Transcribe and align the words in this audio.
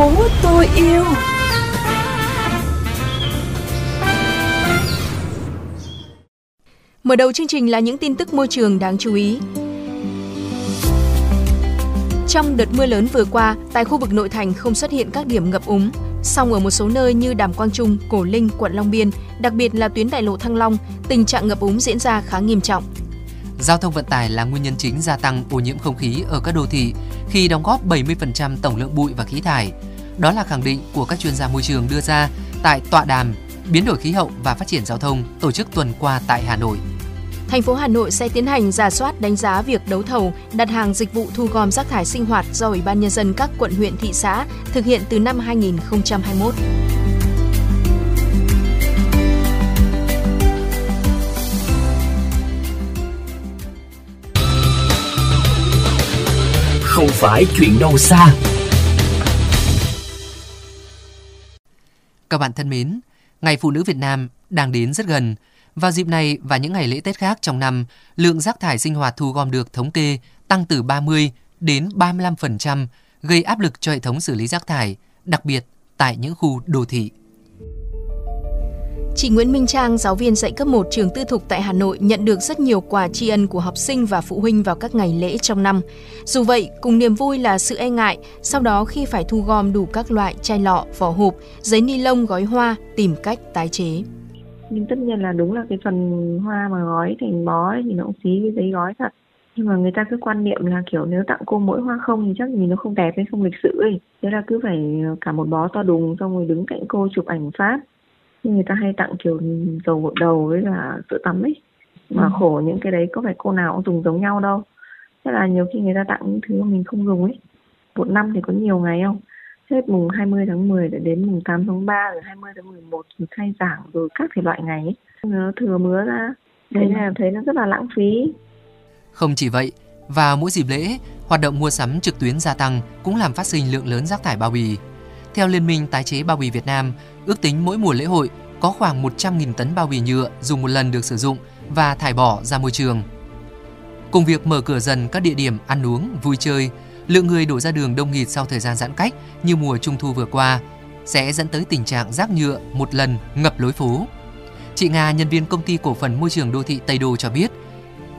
phố 0.00 0.12
tôi 0.42 0.68
yêu 0.76 1.04
Mở 7.04 7.16
đầu 7.16 7.32
chương 7.32 7.46
trình 7.46 7.70
là 7.70 7.78
những 7.80 7.98
tin 7.98 8.14
tức 8.14 8.34
môi 8.34 8.46
trường 8.48 8.78
đáng 8.78 8.98
chú 8.98 9.14
ý. 9.14 9.38
Trong 12.28 12.56
đợt 12.56 12.68
mưa 12.72 12.86
lớn 12.86 13.06
vừa 13.12 13.24
qua, 13.24 13.56
tại 13.72 13.84
khu 13.84 13.98
vực 13.98 14.12
nội 14.12 14.28
thành 14.28 14.54
không 14.54 14.74
xuất 14.74 14.90
hiện 14.90 15.10
các 15.10 15.26
điểm 15.26 15.50
ngập 15.50 15.66
úng. 15.66 15.90
Song 16.22 16.52
ở 16.52 16.58
một 16.58 16.70
số 16.70 16.88
nơi 16.88 17.14
như 17.14 17.34
Đàm 17.34 17.52
Quang 17.52 17.70
Trung, 17.70 17.96
Cổ 18.08 18.24
Linh, 18.24 18.48
quận 18.58 18.72
Long 18.72 18.90
Biên, 18.90 19.10
đặc 19.40 19.52
biệt 19.52 19.74
là 19.74 19.88
tuyến 19.88 20.10
đại 20.10 20.22
lộ 20.22 20.36
Thăng 20.36 20.56
Long, 20.56 20.76
tình 21.08 21.24
trạng 21.24 21.48
ngập 21.48 21.60
úng 21.60 21.80
diễn 21.80 21.98
ra 21.98 22.20
khá 22.20 22.38
nghiêm 22.38 22.60
trọng. 22.60 22.84
Giao 23.60 23.78
thông 23.78 23.92
vận 23.92 24.04
tải 24.04 24.30
là 24.30 24.44
nguyên 24.44 24.62
nhân 24.62 24.74
chính 24.78 25.00
gia 25.00 25.16
tăng 25.16 25.44
ô 25.50 25.60
nhiễm 25.60 25.78
không 25.78 25.96
khí 25.96 26.24
ở 26.28 26.40
các 26.44 26.54
đô 26.54 26.66
thị 26.66 26.94
khi 27.30 27.48
đóng 27.48 27.62
góp 27.62 27.86
70% 27.86 28.56
tổng 28.62 28.76
lượng 28.76 28.94
bụi 28.94 29.12
và 29.16 29.24
khí 29.24 29.40
thải. 29.40 29.72
Đó 30.20 30.32
là 30.32 30.44
khẳng 30.44 30.64
định 30.64 30.80
của 30.94 31.04
các 31.04 31.18
chuyên 31.18 31.34
gia 31.34 31.48
môi 31.48 31.62
trường 31.62 31.86
đưa 31.90 32.00
ra 32.00 32.28
tại 32.62 32.80
tọa 32.90 33.04
đàm 33.04 33.34
biến 33.70 33.84
đổi 33.84 33.96
khí 33.96 34.12
hậu 34.12 34.30
và 34.42 34.54
phát 34.54 34.68
triển 34.68 34.84
giao 34.86 34.98
thông 34.98 35.24
tổ 35.40 35.52
chức 35.52 35.74
tuần 35.74 35.92
qua 35.98 36.20
tại 36.26 36.42
Hà 36.42 36.56
Nội. 36.56 36.76
Thành 37.48 37.62
phố 37.62 37.74
Hà 37.74 37.88
Nội 37.88 38.10
sẽ 38.10 38.28
tiến 38.28 38.46
hành 38.46 38.72
giả 38.72 38.90
soát 38.90 39.20
đánh 39.20 39.36
giá 39.36 39.62
việc 39.62 39.88
đấu 39.88 40.02
thầu 40.02 40.32
đặt 40.52 40.70
hàng 40.70 40.94
dịch 40.94 41.14
vụ 41.14 41.28
thu 41.34 41.46
gom 41.46 41.70
rác 41.70 41.88
thải 41.88 42.04
sinh 42.04 42.24
hoạt 42.24 42.46
do 42.52 42.68
Ủy 42.68 42.80
ban 42.80 43.00
nhân 43.00 43.10
dân 43.10 43.34
các 43.34 43.50
quận 43.58 43.74
huyện 43.74 43.96
thị 43.96 44.12
xã 44.12 44.46
thực 44.64 44.84
hiện 44.84 45.02
từ 45.08 45.18
năm 45.18 45.38
2021. 45.38 46.54
Không 56.82 57.08
phải 57.08 57.46
chuyện 57.56 57.78
đâu 57.78 57.98
xa 57.98 58.34
Các 62.30 62.38
bạn 62.38 62.52
thân 62.52 62.70
mến, 62.70 63.00
Ngày 63.42 63.56
Phụ 63.56 63.70
nữ 63.70 63.84
Việt 63.84 63.96
Nam 63.96 64.28
đang 64.50 64.72
đến 64.72 64.92
rất 64.92 65.06
gần. 65.06 65.34
Vào 65.74 65.90
dịp 65.90 66.06
này 66.06 66.38
và 66.42 66.56
những 66.56 66.72
ngày 66.72 66.88
lễ 66.88 67.00
Tết 67.00 67.18
khác 67.18 67.38
trong 67.40 67.58
năm, 67.58 67.86
lượng 68.16 68.40
rác 68.40 68.60
thải 68.60 68.78
sinh 68.78 68.94
hoạt 68.94 69.16
thu 69.16 69.32
gom 69.32 69.50
được 69.50 69.72
thống 69.72 69.90
kê 69.90 70.18
tăng 70.48 70.66
từ 70.66 70.82
30 70.82 71.32
đến 71.60 71.88
35%, 71.88 72.86
gây 73.22 73.42
áp 73.42 73.60
lực 73.60 73.80
cho 73.80 73.92
hệ 73.92 73.98
thống 73.98 74.20
xử 74.20 74.34
lý 74.34 74.46
rác 74.46 74.66
thải, 74.66 74.96
đặc 75.24 75.44
biệt 75.44 75.66
tại 75.96 76.16
những 76.16 76.34
khu 76.34 76.60
đô 76.66 76.84
thị. 76.84 77.10
Chị 79.20 79.28
Nguyễn 79.28 79.52
Minh 79.52 79.66
Trang, 79.66 79.98
giáo 79.98 80.14
viên 80.14 80.34
dạy 80.34 80.52
cấp 80.56 80.68
1 80.68 80.86
trường 80.90 81.08
tư 81.14 81.22
thục 81.28 81.42
tại 81.48 81.62
Hà 81.62 81.72
Nội 81.72 81.98
nhận 82.00 82.24
được 82.24 82.40
rất 82.40 82.60
nhiều 82.60 82.80
quà 82.80 83.08
tri 83.08 83.28
ân 83.28 83.46
của 83.46 83.60
học 83.60 83.76
sinh 83.76 84.06
và 84.06 84.20
phụ 84.20 84.40
huynh 84.40 84.62
vào 84.62 84.74
các 84.74 84.94
ngày 84.94 85.12
lễ 85.20 85.36
trong 85.38 85.62
năm. 85.62 85.80
Dù 86.24 86.42
vậy, 86.42 86.70
cùng 86.80 86.98
niềm 86.98 87.14
vui 87.14 87.38
là 87.38 87.58
sự 87.58 87.76
e 87.76 87.90
ngại, 87.90 88.18
sau 88.42 88.60
đó 88.60 88.84
khi 88.84 89.04
phải 89.04 89.24
thu 89.28 89.40
gom 89.46 89.72
đủ 89.72 89.86
các 89.92 90.10
loại 90.10 90.34
chai 90.42 90.58
lọ, 90.58 90.84
vỏ 90.98 91.10
hộp, 91.10 91.34
giấy 91.60 91.80
ni 91.80 91.98
lông 91.98 92.26
gói 92.26 92.42
hoa, 92.42 92.76
tìm 92.96 93.14
cách 93.22 93.38
tái 93.54 93.68
chế. 93.68 94.02
Nhưng 94.70 94.86
tất 94.86 94.98
nhiên 94.98 95.22
là 95.22 95.32
đúng 95.32 95.52
là 95.52 95.64
cái 95.68 95.78
phần 95.84 96.38
hoa 96.44 96.68
mà 96.72 96.84
gói 96.84 97.16
thành 97.20 97.44
bó 97.44 97.70
ấy, 97.70 97.82
thì 97.84 97.92
nó 97.92 98.04
cũng 98.04 98.14
xí 98.24 98.40
với 98.40 98.52
giấy 98.56 98.70
gói 98.70 98.92
thật. 98.98 99.12
Nhưng 99.56 99.66
mà 99.66 99.76
người 99.76 99.92
ta 99.94 100.04
cứ 100.10 100.16
quan 100.20 100.44
niệm 100.44 100.66
là 100.66 100.82
kiểu 100.90 101.04
nếu 101.04 101.22
tặng 101.26 101.40
cô 101.46 101.58
mỗi 101.58 101.80
hoa 101.80 101.98
không 102.02 102.24
thì 102.26 102.34
chắc 102.38 102.48
nhìn 102.48 102.68
nó 102.68 102.76
không 102.76 102.94
đẹp 102.94 103.12
hay 103.16 103.26
không 103.30 103.42
lịch 103.42 103.54
sự 103.62 103.80
ấy. 103.80 104.00
Thế 104.22 104.30
là 104.32 104.42
cứ 104.46 104.60
phải 104.62 105.02
cả 105.20 105.32
một 105.32 105.48
bó 105.48 105.68
to 105.68 105.82
đùng 105.82 106.16
xong 106.20 106.36
rồi 106.36 106.46
đứng 106.46 106.66
cạnh 106.66 106.80
cô 106.88 107.08
chụp 107.14 107.26
ảnh 107.26 107.50
phát 107.58 107.78
nhưng 108.42 108.54
người 108.54 108.64
ta 108.66 108.74
hay 108.74 108.92
tặng 108.96 109.12
kiểu 109.24 109.40
dầu 109.86 110.00
gội 110.00 110.12
đầu 110.20 110.46
với 110.46 110.60
là 110.60 110.98
sữa 111.10 111.18
tắm 111.22 111.42
ấy. 111.42 111.56
Mà 112.10 112.24
ừ. 112.24 112.30
khổ 112.38 112.62
những 112.64 112.78
cái 112.80 112.92
đấy 112.92 113.06
có 113.12 113.22
phải 113.22 113.34
cô 113.38 113.52
nào 113.52 113.72
cũng 113.74 113.84
dùng 113.84 114.02
giống 114.02 114.20
nhau 114.20 114.40
đâu. 114.40 114.62
Thế 115.24 115.32
là 115.32 115.46
nhiều 115.46 115.66
khi 115.72 115.80
người 115.80 115.94
ta 115.94 116.04
tặng 116.08 116.20
những 116.24 116.40
thứ 116.48 116.62
mà 116.62 116.66
mình 116.66 116.84
không 116.84 117.06
dùng 117.06 117.24
ấy. 117.24 117.38
Một 117.96 118.08
năm 118.08 118.32
thì 118.34 118.40
có 118.40 118.52
nhiều 118.52 118.78
ngày 118.78 119.00
không? 119.04 119.20
Hết 119.70 119.88
mùng 119.88 120.08
20 120.08 120.44
tháng 120.48 120.68
10 120.68 120.88
để 120.88 120.98
đến 120.98 121.26
mùng 121.26 121.40
8 121.44 121.66
tháng 121.66 121.86
3 121.86 122.10
rồi 122.12 122.22
20 122.24 122.52
tháng 122.56 122.68
11 122.72 123.06
rồi 123.18 123.28
khai 123.30 123.54
giảng 123.60 123.82
rồi 123.92 124.08
các 124.14 124.30
thể 124.34 124.42
loại 124.42 124.60
ngày 124.62 124.82
ấy. 124.82 124.96
Nó 125.22 125.52
thừa 125.56 125.78
mứa 125.78 126.04
ra. 126.04 126.34
Thế 126.74 126.80
ừ. 126.80 126.92
là 126.92 127.12
thấy 127.16 127.30
nó 127.30 127.40
rất 127.46 127.56
là 127.56 127.66
lãng 127.66 127.88
phí. 127.96 128.32
Không 129.12 129.34
chỉ 129.34 129.48
vậy 129.48 129.72
vào 130.08 130.36
mỗi 130.36 130.50
dịp 130.50 130.64
lễ 130.68 130.98
hoạt 131.28 131.40
động 131.40 131.58
mua 131.58 131.70
sắm 131.70 132.00
trực 132.00 132.18
tuyến 132.18 132.40
gia 132.40 132.54
tăng 132.54 132.80
cũng 133.02 133.16
làm 133.16 133.32
phát 133.32 133.46
sinh 133.46 133.72
lượng 133.72 133.86
lớn 133.86 134.06
rác 134.06 134.22
thải 134.22 134.36
bao 134.36 134.50
bì 134.50 134.76
theo 135.34 135.48
Liên 135.48 135.66
minh 135.66 135.86
tái 135.86 136.04
chế 136.04 136.22
bao 136.22 136.36
bì 136.36 136.50
Việt 136.50 136.66
Nam, 136.66 136.92
ước 137.26 137.40
tính 137.40 137.64
mỗi 137.64 137.78
mùa 137.78 137.92
lễ 137.92 138.04
hội 138.04 138.30
có 138.60 138.70
khoảng 138.78 139.02
100.000 139.02 139.52
tấn 139.52 139.74
bao 139.74 139.86
bì 139.86 140.00
nhựa 140.00 140.30
dùng 140.40 140.62
một 140.62 140.68
lần 140.68 140.90
được 140.90 141.04
sử 141.04 141.16
dụng 141.16 141.38
và 141.68 141.94
thải 141.94 142.12
bỏ 142.12 142.40
ra 142.42 142.58
môi 142.58 142.70
trường. 142.70 143.02
Cùng 144.10 144.24
việc 144.24 144.46
mở 144.46 144.60
cửa 144.60 144.78
dần 144.78 145.08
các 145.08 145.20
địa 145.20 145.34
điểm 145.34 145.58
ăn 145.66 145.86
uống, 145.86 146.16
vui 146.22 146.36
chơi, 146.36 146.70
lượng 147.06 147.26
người 147.26 147.46
đổ 147.46 147.60
ra 147.60 147.70
đường 147.70 147.96
đông 147.96 148.10
nghịt 148.10 148.28
sau 148.28 148.46
thời 148.46 148.60
gian 148.60 148.76
giãn 148.76 148.92
cách 148.94 149.14
như 149.42 149.56
mùa 149.56 149.78
trung 149.78 149.96
thu 149.98 150.12
vừa 150.12 150.26
qua 150.26 150.60
sẽ 151.04 151.32
dẫn 151.32 151.48
tới 151.48 151.64
tình 151.64 151.84
trạng 151.84 152.12
rác 152.12 152.30
nhựa 152.30 152.60
một 152.72 152.94
lần 152.94 153.18
ngập 153.34 153.60
lối 153.60 153.72
phố. 153.72 154.06
Chị 154.74 154.88
Nga, 154.88 155.10
nhân 155.10 155.28
viên 155.28 155.46
công 155.46 155.62
ty 155.62 155.78
cổ 155.82 155.94
phần 155.94 156.20
môi 156.20 156.30
trường 156.30 156.52
đô 156.52 156.62
thị 156.62 156.80
Tây 156.86 156.98
Đô 156.98 157.16
cho 157.16 157.30
biết, 157.30 157.50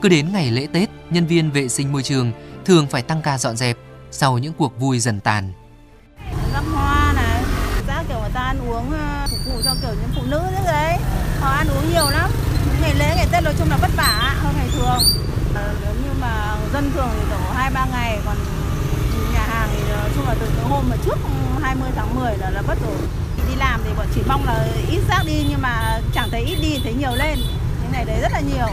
cứ 0.01 0.09
đến 0.09 0.31
ngày 0.33 0.51
lễ 0.51 0.67
Tết, 0.73 0.89
nhân 1.09 1.25
viên 1.25 1.51
vệ 1.51 1.67
sinh 1.67 1.91
môi 1.91 2.03
trường 2.03 2.31
thường 2.65 2.87
phải 2.87 3.01
tăng 3.01 3.21
ca 3.21 3.37
dọn 3.37 3.57
dẹp 3.57 3.77
sau 4.11 4.37
những 4.37 4.53
cuộc 4.53 4.79
vui 4.79 4.99
dần 4.99 5.19
tàn 5.19 5.51
cho 9.71 9.77
kiểu 9.81 9.95
những 10.01 10.09
phụ 10.15 10.21
nữ 10.29 10.41
thế 10.51 10.63
đấy. 10.65 10.97
Họ 11.39 11.49
ăn 11.49 11.67
uống 11.67 11.93
nhiều 11.93 12.09
lắm. 12.09 12.29
Ngày 12.81 12.93
lễ 12.99 13.13
ngày 13.15 13.27
tết 13.31 13.43
nói 13.43 13.53
chung 13.59 13.69
là 13.69 13.77
vất 13.77 13.91
vả 13.97 14.35
hơn 14.43 14.53
ngày 14.57 14.67
thường. 14.73 14.99
Ờ, 15.55 15.73
nếu 15.83 15.93
như 15.93 16.09
mà 16.21 16.57
dân 16.73 16.91
thường 16.93 17.09
thì 17.13 17.29
đổ 17.31 17.51
hai 17.53 17.71
ba 17.73 17.85
ngày 17.91 18.19
còn 18.25 18.35
nhà 19.33 19.43
hàng 19.47 19.69
thì 19.73 19.91
nói 19.91 20.09
chung 20.15 20.27
là 20.27 20.35
từ 20.39 20.45
cái 20.55 20.65
hôm 20.69 20.85
mà 20.89 20.95
trước 21.05 21.17
ừ, 21.23 21.61
20 21.61 21.89
tháng 21.95 22.15
10 22.15 22.37
là 22.37 22.49
là 22.49 22.61
vất 22.61 22.77
rồi. 22.85 22.97
Đi 23.49 23.55
làm 23.59 23.81
thì 23.85 23.89
bọn 23.97 24.07
chỉ 24.15 24.21
mong 24.27 24.45
là 24.45 24.67
ít 24.91 24.99
rác 25.09 25.23
đi 25.25 25.45
nhưng 25.49 25.61
mà 25.61 25.99
chẳng 26.13 26.29
thấy 26.31 26.41
ít 26.41 26.57
đi 26.61 26.79
thấy 26.83 26.93
nhiều 26.93 27.15
lên. 27.15 27.39
Những 27.83 27.91
này 27.91 28.05
đấy 28.05 28.19
rất 28.21 28.31
là 28.31 28.39
nhiều. 28.39 28.67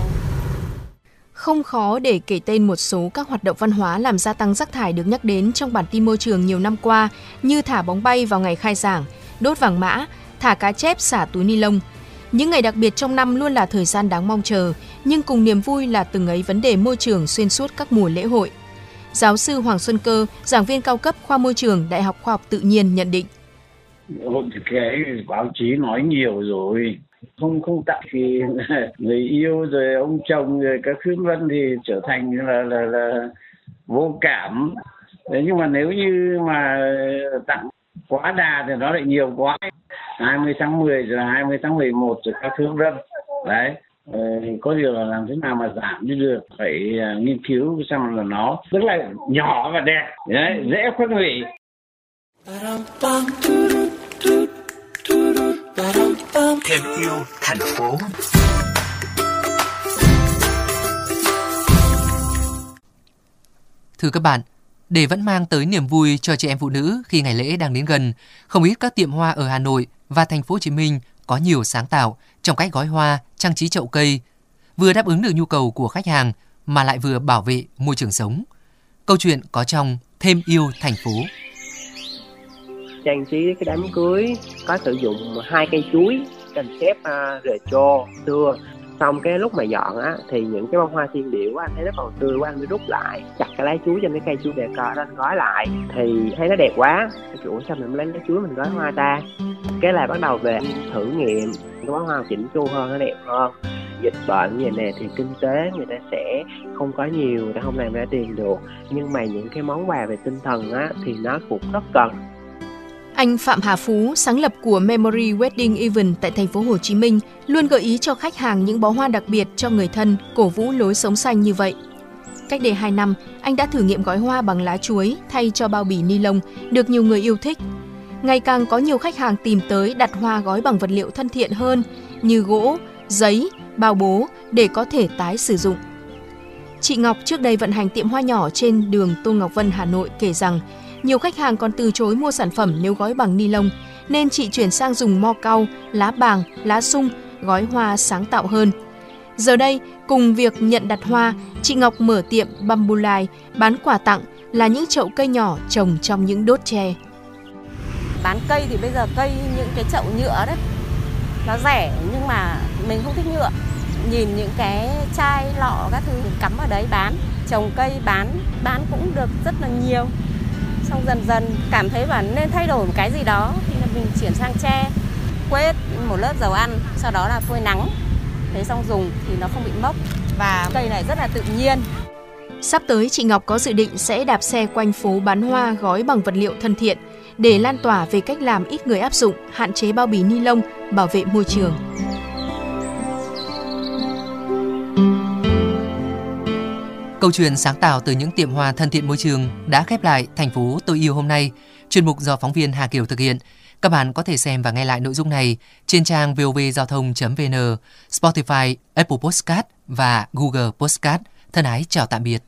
Không 1.33 1.63
khó 1.63 1.99
để 1.99 2.21
kể 2.27 2.41
tên 2.45 2.67
một 2.67 2.77
số 2.77 3.11
các 3.15 3.29
hoạt 3.29 3.45
động 3.45 3.57
văn 3.59 3.71
hóa 3.71 3.99
làm 3.99 4.19
gia 4.19 4.33
tăng 4.33 4.55
rác 4.55 4.73
thải 4.73 4.93
được 4.93 5.07
nhắc 5.07 5.25
đến 5.25 5.53
trong 5.53 5.73
bản 5.73 5.85
tin 5.91 6.05
môi 6.05 6.17
trường 6.17 6.47
nhiều 6.47 6.59
năm 6.59 6.77
qua 6.77 7.09
như 7.43 7.63
thả 7.63 7.83
bóng 7.83 8.03
bay 8.03 8.27
vào 8.27 8.41
ngày 8.41 8.57
khai 8.57 8.75
giảng, 8.75 9.05
đốt 9.41 9.59
vàng 9.59 9.81
mã, 9.81 10.07
thả 10.41 10.55
cá 10.55 10.73
chép 10.73 11.01
xả 11.01 11.27
túi 11.33 11.45
ni 11.45 11.57
lông. 11.57 11.81
Những 12.33 12.51
ngày 12.51 12.63
đặc 12.63 12.75
biệt 12.77 12.97
trong 12.97 13.17
năm 13.17 13.37
luôn 13.37 13.53
là 13.53 13.67
thời 13.67 13.85
gian 13.85 14.09
đáng 14.09 14.29
mong 14.29 14.43
chờ, 14.43 14.73
nhưng 15.05 15.23
cùng 15.23 15.45
niềm 15.45 15.61
vui 15.61 15.87
là 15.87 16.05
từng 16.05 16.27
ấy 16.27 16.45
vấn 16.47 16.61
đề 16.61 16.77
môi 16.77 16.97
trường 16.97 17.27
xuyên 17.27 17.49
suốt 17.49 17.71
các 17.77 17.93
mùa 17.93 18.09
lễ 18.09 18.23
hội. 18.23 18.51
Giáo 19.13 19.37
sư 19.37 19.61
Hoàng 19.61 19.79
Xuân 19.79 19.99
Cơ, 20.05 20.27
giảng 20.43 20.65
viên 20.65 20.83
cao 20.83 20.97
cấp 20.97 21.15
khoa 21.23 21.39
môi 21.39 21.55
trường 21.55 21.87
Đại 21.91 22.03
học 22.03 22.17
Khoa 22.23 22.33
học 22.33 22.43
Tự 22.51 22.61
nhiên 22.61 22.95
nhận 22.95 23.11
định. 23.11 23.27
Hôm 24.25 24.51
cái 24.71 25.05
báo 25.27 25.51
chí 25.55 25.77
nói 25.77 26.03
nhiều 26.03 26.43
rồi, 26.43 26.99
không 27.41 27.63
không 27.63 27.83
tặng 27.87 28.03
thì 28.13 28.41
người 28.99 29.21
yêu 29.21 29.67
rồi 29.71 29.95
ông 29.95 30.19
chồng 30.29 30.61
rồi 30.61 30.81
các 30.83 30.97
khuyến 31.03 31.23
vân 31.23 31.49
thì 31.51 31.75
trở 31.85 32.01
thành 32.07 32.31
là 32.47 32.63
là 32.63 32.81
là 32.81 33.29
vô 33.87 34.19
cảm 34.21 34.75
Đấy, 35.31 35.43
nhưng 35.47 35.57
mà 35.57 35.67
nếu 35.67 35.93
như 35.93 36.39
mà 36.47 36.79
tặng 37.47 37.69
quá 38.09 38.33
đà 38.33 38.65
thì 38.69 38.75
nó 38.79 38.91
lại 38.91 39.03
nhiều 39.07 39.33
quá 39.37 39.59
20 40.19 40.55
tháng 40.59 40.81
10 40.81 41.03
rồi 41.03 41.25
20 41.25 41.59
tháng 41.63 41.77
11 41.77 42.21
rồi 42.25 42.35
các 42.43 42.53
thứ 42.59 42.67
vân 42.73 42.95
đấy 43.47 43.75
ờ, 44.13 44.21
có 44.61 44.75
điều 44.75 44.93
là 44.93 45.05
làm 45.05 45.27
thế 45.29 45.35
nào 45.43 45.55
mà 45.55 45.73
giảm 45.77 46.07
đi 46.07 46.15
được 46.15 46.41
phải 46.59 46.99
uh, 47.17 47.23
nghiên 47.23 47.39
cứu 47.49 47.83
xem 47.91 48.17
là 48.17 48.23
nó 48.23 48.63
rất 48.71 48.83
là 48.83 48.97
nhỏ 49.31 49.71
và 49.73 49.81
đẹp. 49.81 50.09
Đấy 50.29 50.65
dễ 50.71 50.79
phân 50.99 51.11
hủy. 51.11 51.43
Thêm 56.69 56.81
yêu 57.01 57.13
thành 57.43 57.59
phố. 57.77 57.97
Thưa 63.99 64.11
các 64.13 64.23
bạn, 64.23 64.41
để 64.91 65.07
vẫn 65.11 65.25
mang 65.25 65.47
tới 65.51 65.67
niềm 65.67 65.87
vui 65.87 66.19
cho 66.19 66.37
chị 66.37 66.49
em 66.49 66.59
phụ 66.59 66.69
nữ 66.69 67.03
khi 67.09 67.23
ngày 67.23 67.35
lễ 67.35 67.57
đang 67.57 67.75
đến 67.75 67.85
gần, 67.85 68.13
không 68.49 68.63
ít 68.63 68.75
các 68.81 68.95
tiệm 68.95 69.11
hoa 69.11 69.31
ở 69.31 69.49
Hà 69.49 69.59
Nội 69.59 69.87
và 70.09 70.25
thành 70.25 70.43
phố 70.43 70.55
Hồ 70.55 70.59
Chí 70.59 70.71
Minh 70.71 71.01
có 71.27 71.37
nhiều 71.37 71.65
sáng 71.65 71.87
tạo 71.87 72.19
trong 72.43 72.57
cách 72.57 72.73
gói 72.73 72.87
hoa, 72.87 73.19
trang 73.37 73.55
trí 73.55 73.69
chậu 73.69 73.87
cây, 73.87 74.21
vừa 74.77 74.93
đáp 74.93 75.07
ứng 75.07 75.23
được 75.23 75.31
nhu 75.35 75.47
cầu 75.47 75.71
của 75.71 75.89
khách 75.89 76.07
hàng 76.07 76.33
mà 76.67 76.85
lại 76.85 76.99
vừa 76.99 77.19
bảo 77.19 77.43
vệ 77.43 77.65
môi 77.79 77.97
trường 77.97 78.13
sống. 78.13 78.45
Câu 79.07 79.17
chuyện 79.17 79.41
có 79.53 79.65
trong 79.65 79.99
Thêm 80.21 80.43
yêu 80.47 80.71
thành 80.81 80.95
phố. 81.05 81.11
Trang 83.05 83.25
trí 83.31 83.55
cái 83.61 83.65
đám 83.67 83.87
cưới 83.93 84.27
có 84.67 84.79
sử 84.85 84.93
dụng 84.93 85.17
hai 85.51 85.67
cây 85.71 85.85
chuối 85.93 86.21
cần 86.55 86.79
xếp 86.81 86.95
uh, 87.01 87.61
cho 87.71 88.07
xưa 88.27 88.57
xong 89.01 89.21
cái 89.21 89.39
lúc 89.39 89.55
mà 89.55 89.63
dọn 89.63 89.97
á, 89.97 90.17
thì 90.29 90.41
những 90.41 90.67
cái 90.67 90.81
bông 90.81 90.93
hoa 90.93 91.07
thiên 91.13 91.31
điệu 91.31 91.57
á, 91.57 91.65
anh 91.65 91.73
thấy 91.77 91.85
nó 91.85 91.91
còn 91.97 92.13
tươi 92.19 92.37
quá, 92.39 92.51
anh 92.51 92.59
mới 92.59 92.67
rút 92.67 92.81
lại, 92.87 93.25
chặt 93.39 93.47
cái 93.57 93.67
lá 93.67 93.75
chuối 93.87 93.99
trên 94.03 94.13
cái 94.13 94.21
cây 94.27 94.37
chuối 94.45 94.53
đề 94.53 94.69
cờ 94.77 94.95
đó 94.97 95.03
anh 95.03 95.15
gói 95.17 95.37
lại. 95.37 95.67
Thì 95.95 96.33
thấy 96.37 96.49
nó 96.49 96.57
đẹp 96.57 96.71
quá 96.77 97.11
chủ 97.45 97.61
sao 97.69 97.77
mình 97.81 97.95
lấy 97.95 98.07
lá 98.07 98.21
chuối 98.29 98.41
mình 98.41 98.55
gói 98.55 98.69
hoa 98.69 98.93
ta. 98.97 99.21
Cái 99.81 99.93
là 99.93 100.07
bắt 100.07 100.21
đầu 100.21 100.39
về 100.39 100.59
thử 100.93 101.05
nghiệm, 101.05 101.53
cái 101.77 101.87
bó 101.87 101.99
hoa 101.99 102.23
chỉnh 102.29 102.47
chu 102.55 102.67
hơn, 102.73 102.91
nó 102.91 102.99
đẹp 102.99 103.17
hơn. 103.27 103.53
Dịch 104.03 104.15
bệnh 104.29 104.59
như 104.59 104.71
này 104.71 104.93
thì 104.99 105.09
kinh 105.17 105.29
tế 105.41 105.71
người 105.77 105.87
ta 105.87 105.97
sẽ 106.11 106.45
không 106.75 106.93
có 106.93 107.05
nhiều, 107.05 107.45
người 107.45 107.53
ta 107.53 107.61
không 107.61 107.79
làm 107.79 107.93
ra 107.93 108.05
tiền 108.11 108.37
được. 108.37 108.57
Nhưng 108.91 109.13
mà 109.13 109.25
những 109.25 109.49
cái 109.49 109.63
món 109.63 109.91
quà 109.91 110.07
về 110.07 110.17
tinh 110.25 110.39
thần 110.45 110.73
á, 110.73 110.91
thì 111.05 111.17
nó 111.23 111.39
cũng 111.49 111.61
rất 111.73 111.83
cần. 111.93 112.11
Anh 113.19 113.39
Phạm 113.39 113.61
Hà 113.63 113.77
Phú, 113.77 114.15
sáng 114.17 114.41
lập 114.41 114.55
của 114.63 114.79
Memory 114.79 115.33
Wedding 115.33 115.81
Event 115.81 116.15
tại 116.21 116.31
thành 116.31 116.47
phố 116.47 116.61
Hồ 116.61 116.79
Chí 116.79 116.95
Minh, 116.95 117.21
luôn 117.47 117.67
gợi 117.67 117.81
ý 117.81 117.99
cho 117.99 118.15
khách 118.15 118.37
hàng 118.37 118.65
những 118.65 118.81
bó 118.81 118.91
hoa 118.91 119.09
đặc 119.09 119.23
biệt 119.27 119.49
cho 119.57 119.71
người 119.71 119.89
thân, 119.89 120.17
cổ 120.35 120.49
vũ 120.49 120.73
lối 120.73 120.95
sống 120.95 121.17
xanh 121.17 121.41
như 121.41 121.55
vậy. 121.55 121.75
Cách 122.49 122.63
đây 122.63 122.75
2 122.75 122.91
năm, 122.91 123.15
anh 123.41 123.57
đã 123.57 123.67
thử 123.67 123.83
nghiệm 123.83 124.03
gói 124.03 124.19
hoa 124.19 124.43
bằng 124.43 124.63
lá 124.63 124.77
chuối 124.77 125.17
thay 125.31 125.51
cho 125.55 125.69
bao 125.69 125.85
bì 125.85 126.03
ni 126.03 126.19
lông, 126.19 126.41
được 126.71 126.91
nhiều 126.91 127.03
người 127.03 127.21
yêu 127.21 127.37
thích. 127.37 127.59
Ngày 128.23 128.41
càng 128.41 128.67
có 128.67 128.79
nhiều 128.79 128.99
khách 128.99 129.17
hàng 129.17 129.37
tìm 129.45 129.61
tới 129.69 129.95
đặt 129.95 130.11
hoa 130.15 130.41
gói 130.41 130.61
bằng 130.61 130.79
vật 130.79 130.91
liệu 130.91 131.11
thân 131.11 131.29
thiện 131.29 131.53
hơn 131.53 131.83
như 132.23 132.41
gỗ, 132.41 132.77
giấy, 133.09 133.51
bao 133.77 133.95
bố 133.95 134.27
để 134.53 134.69
có 134.69 134.85
thể 134.85 135.09
tái 135.19 135.39
sử 135.39 135.57
dụng. 135.57 135.77
Chị 136.81 136.97
Ngọc 136.97 137.17
trước 137.25 137.41
đây 137.41 137.57
vận 137.57 137.73
hành 137.73 137.89
tiệm 137.89 138.09
hoa 138.09 138.21
nhỏ 138.21 138.51
trên 138.51 138.91
đường 138.91 139.15
Tô 139.25 139.33
Ngọc 139.33 139.55
Vân, 139.55 139.71
Hà 139.71 139.85
Nội 139.85 140.11
kể 140.19 140.33
rằng 140.33 140.61
nhiều 141.03 141.19
khách 141.19 141.37
hàng 141.37 141.57
còn 141.57 141.73
từ 141.73 141.91
chối 141.91 142.17
mua 142.17 142.31
sản 142.31 142.51
phẩm 142.51 142.79
nếu 142.83 142.95
gói 142.95 143.15
bằng 143.15 143.37
ni 143.37 143.49
lông, 143.49 143.71
nên 144.09 144.31
chị 144.31 144.49
chuyển 144.49 144.71
sang 144.71 144.95
dùng 144.95 145.21
mo 145.21 145.33
cau, 145.43 145.67
lá 145.93 146.11
bàng, 146.11 146.43
lá 146.65 146.81
sung, 146.81 147.09
gói 147.43 147.67
hoa 147.73 147.97
sáng 147.97 148.25
tạo 148.25 148.47
hơn. 148.47 148.71
Giờ 149.37 149.57
đây, 149.57 149.81
cùng 150.09 150.35
việc 150.35 150.63
nhận 150.63 150.89
đặt 150.89 150.99
hoa, 151.05 151.35
chị 151.63 151.75
Ngọc 151.75 151.95
mở 151.99 152.23
tiệm 152.31 152.47
Bambulai 152.61 153.29
bán 153.57 153.77
quà 153.85 153.99
tặng 153.99 154.21
là 154.53 154.67
những 154.67 154.87
chậu 154.87 155.11
cây 155.17 155.29
nhỏ 155.29 155.59
trồng 155.69 155.99
trong 156.03 156.25
những 156.25 156.45
đốt 156.45 156.61
tre. 156.65 156.95
Bán 158.23 158.39
cây 158.49 158.67
thì 158.69 158.77
bây 158.77 158.91
giờ 158.95 159.07
cây 159.17 159.33
những 159.57 159.69
cái 159.75 159.85
chậu 159.93 160.05
nhựa 160.19 160.45
đấy, 160.47 160.57
nó 161.47 161.57
rẻ 161.65 161.93
nhưng 162.13 162.27
mà 162.27 162.57
mình 162.89 163.01
không 163.05 163.15
thích 163.17 163.27
nhựa. 163.35 163.51
Nhìn 164.11 164.29
những 164.37 164.51
cái 164.57 164.89
chai 165.17 165.47
lọ 165.61 165.89
các 165.93 166.03
thứ 166.07 166.13
cắm 166.41 166.53
ở 166.59 166.67
đấy 166.69 166.87
bán, 166.91 167.15
trồng 167.49 167.71
cây 167.77 167.93
bán, 168.05 168.27
bán 168.65 168.83
cũng 168.91 169.13
được 169.15 169.29
rất 169.45 169.55
là 169.61 169.69
nhiều 169.69 170.07
xong 170.89 171.03
dần 171.07 171.23
dần 171.29 171.45
cảm 171.71 171.89
thấy 171.89 172.07
là 172.07 172.23
nên 172.23 172.51
thay 172.51 172.67
đổi 172.67 172.87
một 172.87 172.93
cái 172.97 173.11
gì 173.13 173.25
đó. 173.25 173.53
Thì 173.67 173.75
là 173.81 173.87
mình 173.95 174.07
chuyển 174.21 174.35
sang 174.35 174.53
tre 174.63 174.85
quét 175.51 175.77
một 176.09 176.17
lớp 176.17 176.33
dầu 176.41 176.53
ăn 176.53 176.71
sau 176.97 177.11
đó 177.11 177.29
là 177.29 177.41
phơi 177.41 177.61
nắng 177.61 177.89
thế 178.55 178.65
xong 178.65 178.85
dùng 178.89 179.11
thì 179.29 179.35
nó 179.41 179.47
không 179.55 179.65
bị 179.65 179.71
mốc. 179.83 179.97
Và 180.39 180.71
cây 180.75 180.89
này 180.89 181.05
rất 181.09 181.19
là 181.19 181.29
tự 181.35 181.43
nhiên. 181.59 181.79
Sắp 182.63 182.83
tới 182.89 183.09
chị 183.09 183.25
Ngọc 183.25 183.43
có 183.47 183.59
dự 183.59 183.73
định 183.73 183.99
sẽ 183.99 184.25
đạp 184.25 184.43
xe 184.43 184.67
quanh 184.67 184.93
phố 184.93 185.21
bán 185.21 185.43
hoa 185.43 185.77
gói 185.81 186.03
bằng 186.03 186.21
vật 186.21 186.35
liệu 186.37 186.53
thân 186.61 186.75
thiện 186.75 186.99
để 187.39 187.59
lan 187.59 187.79
tỏa 187.83 188.05
về 188.05 188.21
cách 188.21 188.43
làm 188.43 188.65
ít 188.65 188.87
người 188.87 188.99
áp 188.99 189.15
dụng, 189.15 189.35
hạn 189.53 189.73
chế 189.73 189.93
bao 189.93 190.07
bì 190.07 190.23
ni 190.23 190.41
lông, 190.41 190.61
bảo 190.91 191.07
vệ 191.07 191.25
môi 191.25 191.45
trường. 191.45 191.75
Câu 197.21 197.33
chuyện 197.33 197.57
sáng 197.57 197.81
tạo 197.81 198.01
từ 198.01 198.13
những 198.13 198.31
tiệm 198.31 198.51
hoa 198.51 198.73
thân 198.73 198.91
thiện 198.91 199.07
môi 199.07 199.17
trường 199.17 199.49
đã 199.67 199.83
khép 199.83 200.05
lại 200.05 200.27
thành 200.37 200.51
phố 200.51 200.79
tôi 200.87 200.99
yêu 201.05 201.15
hôm 201.15 201.29
nay. 201.29 201.51
Chuyên 201.89 202.05
mục 202.05 202.21
do 202.21 202.37
phóng 202.37 202.53
viên 202.53 202.73
Hà 202.73 202.87
Kiều 202.87 203.07
thực 203.07 203.19
hiện. 203.19 203.39
Các 203.83 203.89
bạn 203.89 204.13
có 204.13 204.23
thể 204.23 204.37
xem 204.37 204.63
và 204.63 204.71
nghe 204.71 204.85
lại 204.85 205.01
nội 205.01 205.15
dung 205.15 205.29
này 205.29 205.57
trên 205.87 206.05
trang 206.05 206.35
vovgiao 206.35 206.87
thông.vn, 206.87 207.77
Spotify, 208.11 208.75
Apple 208.95 209.17
Podcast 209.21 209.67
và 209.87 210.27
Google 210.33 210.71
Podcast. 210.79 211.23
Thân 211.53 211.65
ái 211.65 211.85
chào 211.89 212.07
tạm 212.07 212.23
biệt. 212.23 212.43